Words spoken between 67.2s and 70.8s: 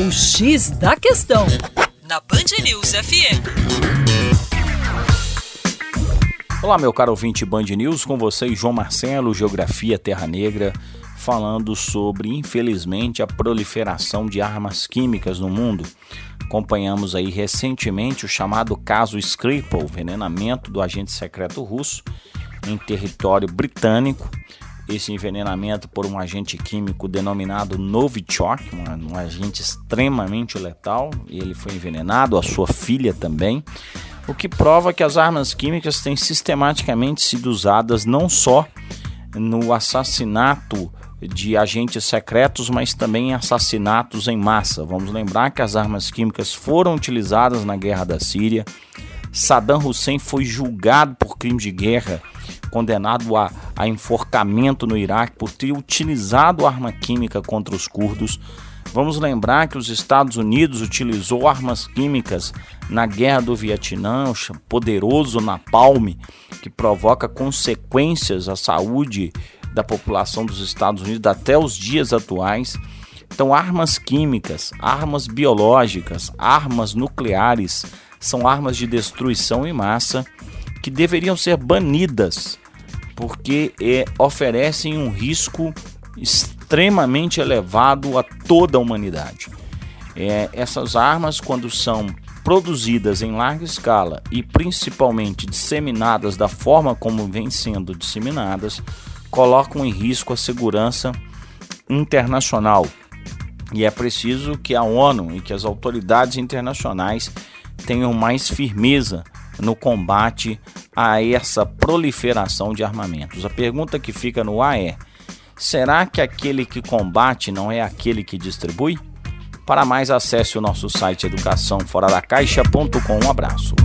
consequências à saúde da população dos